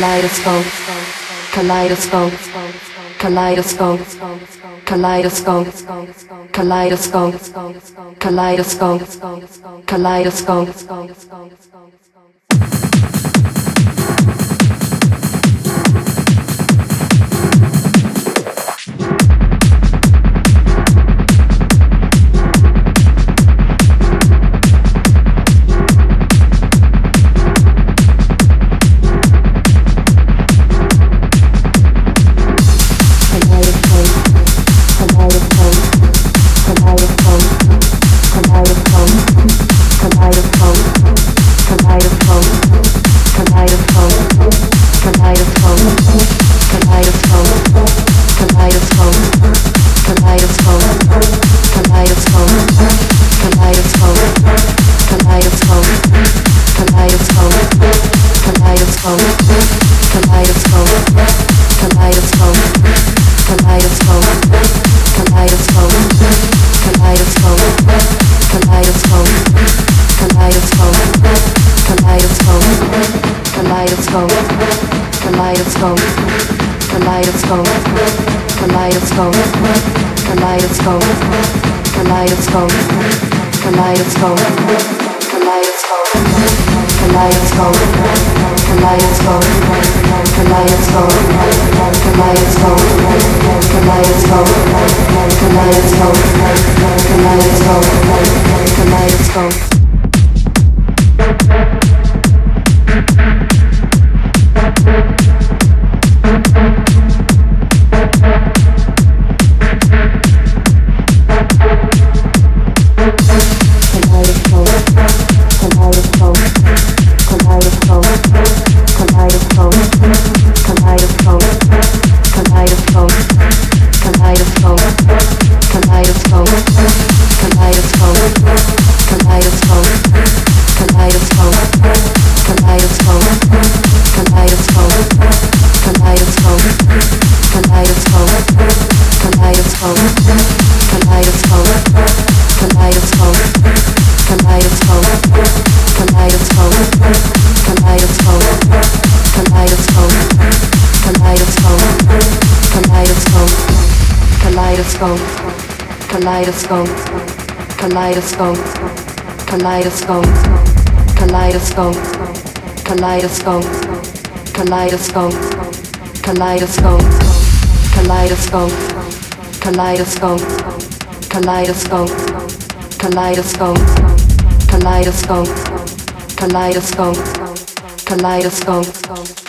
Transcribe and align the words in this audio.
kaleidoscope, 0.00 0.66
kaleidoscope, 1.54 2.32
kaleidoscope, 3.18 4.02
kaleidoscope, 4.86 5.70
kaleidoscope, 6.52 7.38
kaleidoscope, 8.18 9.04
kaleidoscope. 9.86 11.19
Kaleidoscope, 75.50 76.00
kaleidoscope, 76.92 77.70
kaleidoscope, 78.60 79.38
kaleidoscope, 80.28 81.06
kaleidoscope, 81.96 82.74
kaleidoscope, 83.62 84.44
kaleidoscope, 85.32 86.04
kaleidoscope, 87.00 87.80
kaleidoscope, 88.68 89.50
kaleidoscope, 90.36 91.18
kaleidoscope, 92.06 92.84
kaleidoscope, 93.72 94.54
kaleidoscope. 95.40 96.20
Kaleidoscope, 97.10 97.88
kaleidoscope, 98.76 99.69
kaleidoscope. 178.04 179.39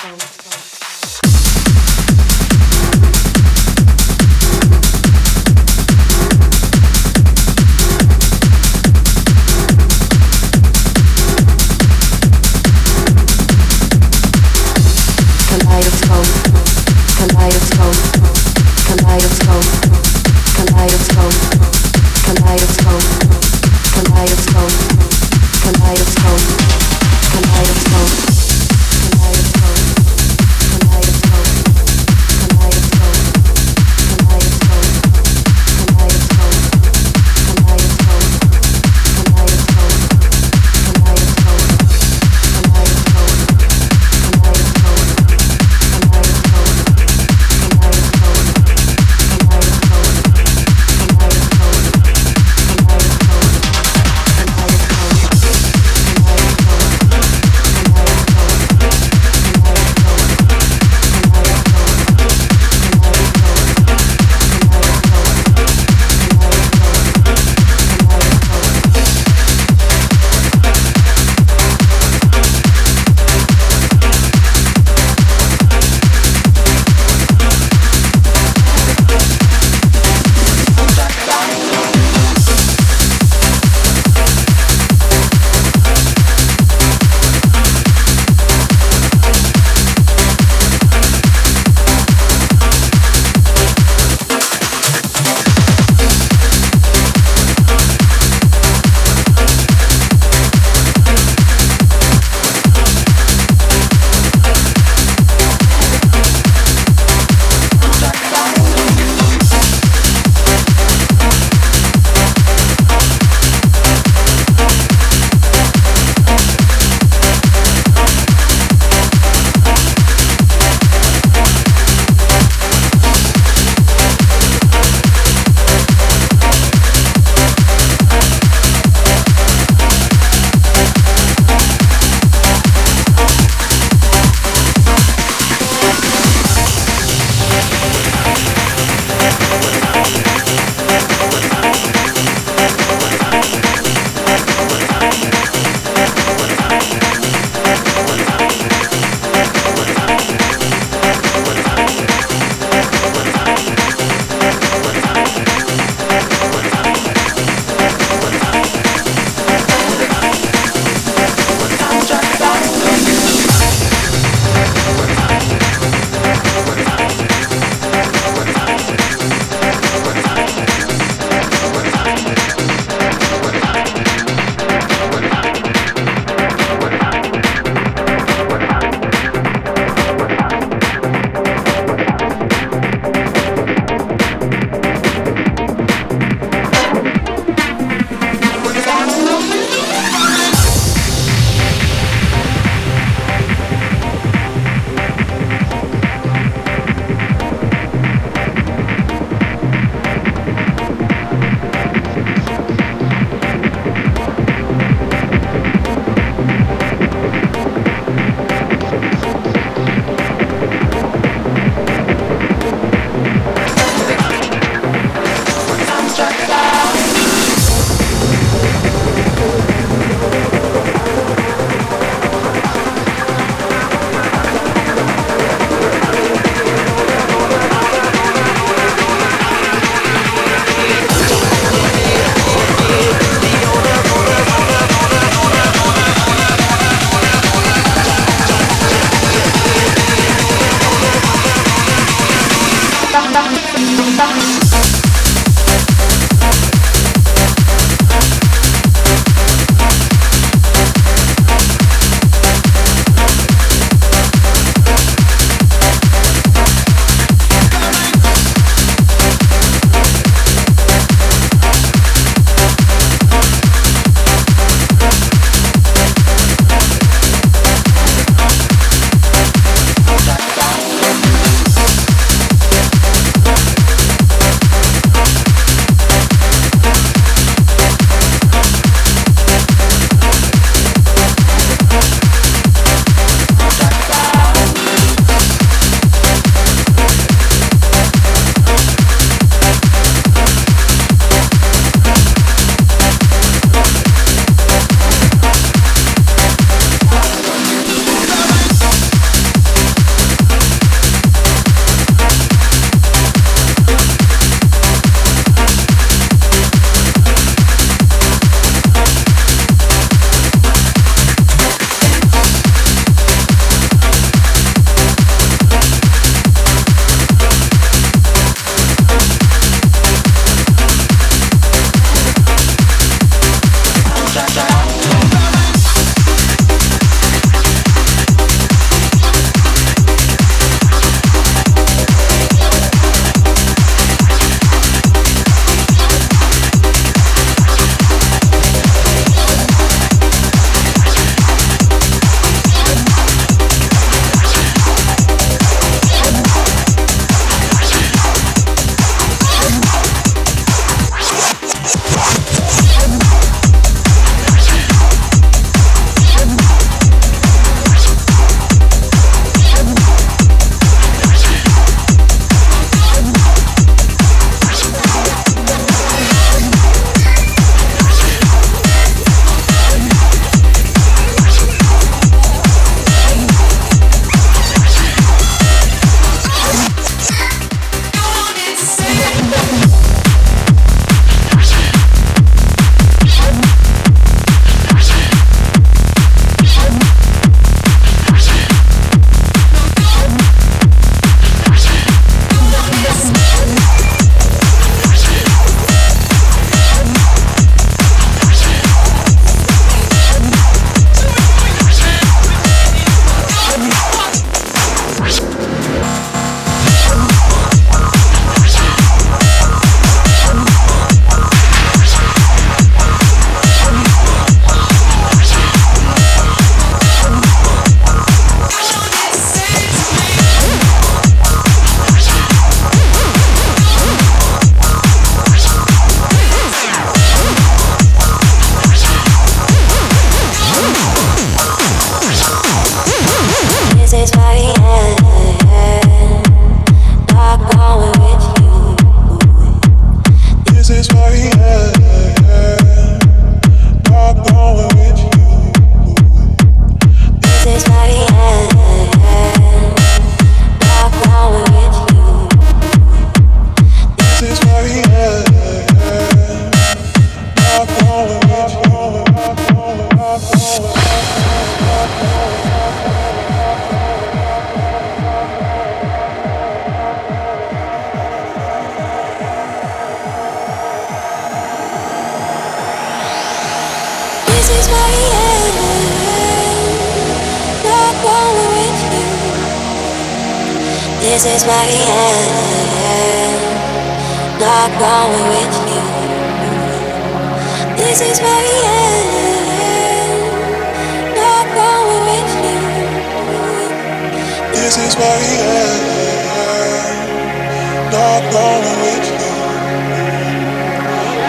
back 498.31 498.53
where 498.53 498.79
I 498.79 498.93
reached 499.03 499.39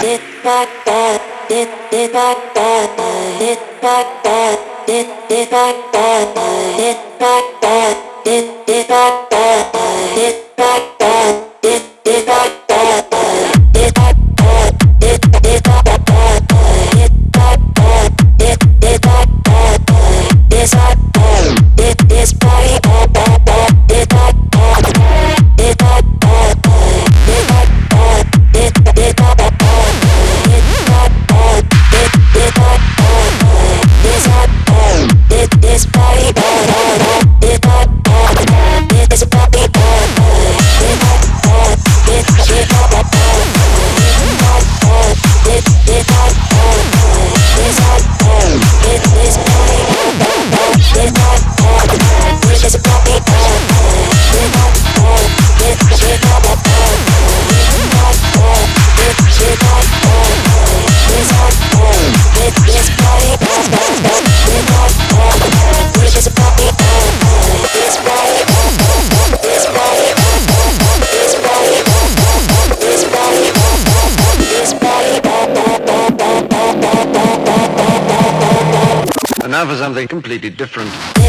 Dip 0.03 0.23
back 0.43 0.69
that, 0.87 1.21
dip, 1.49 1.71
dip 1.91 2.13
back 2.13 2.39
that, 2.55 2.89
dip 3.39 3.61
back 3.81 4.07
that, 4.25 4.59
dip, 4.87 5.07
dip 5.29 5.51
back 5.51 5.77
that, 5.93 6.35
dip 6.77 6.99
back 7.21 7.45
that, 7.63 7.95
dip, 8.25 8.67
dip 8.67 8.89
back 8.89 9.22
completely 80.13 80.51
different. 80.51 81.22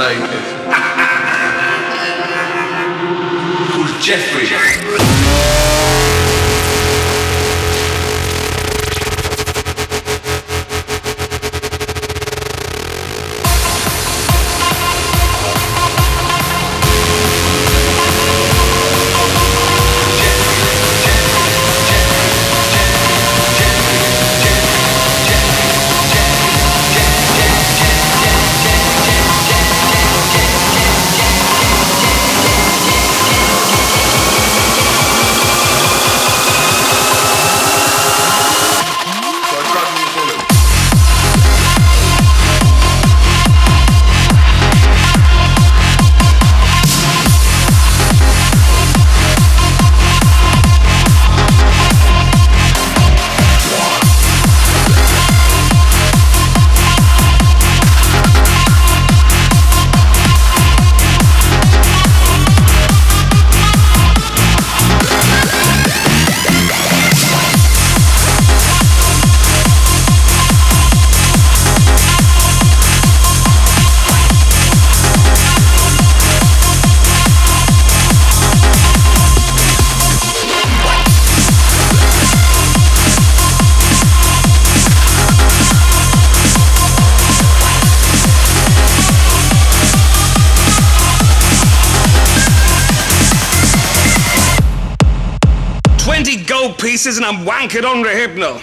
like 0.00 0.39
I'm 97.30 97.46
wanking 97.46 97.84
under 97.84 98.10
hypno. 98.10 98.60